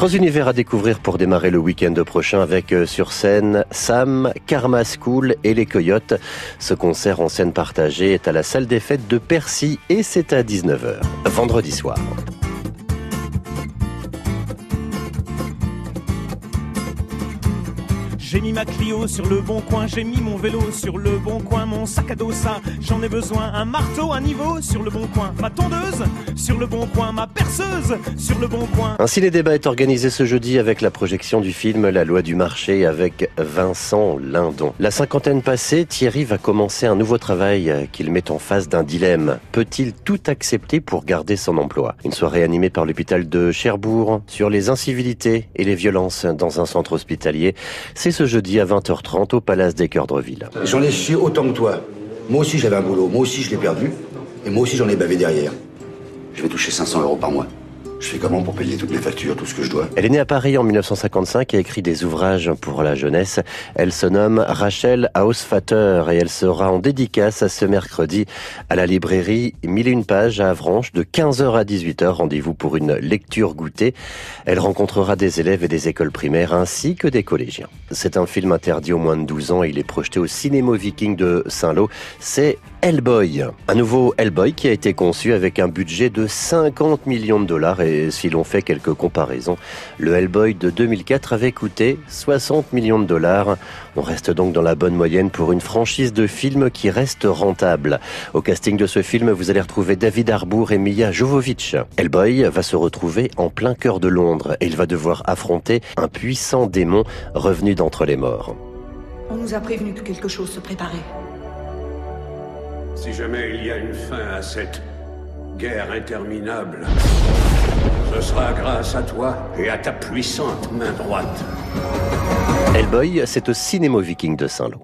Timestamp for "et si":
87.82-88.30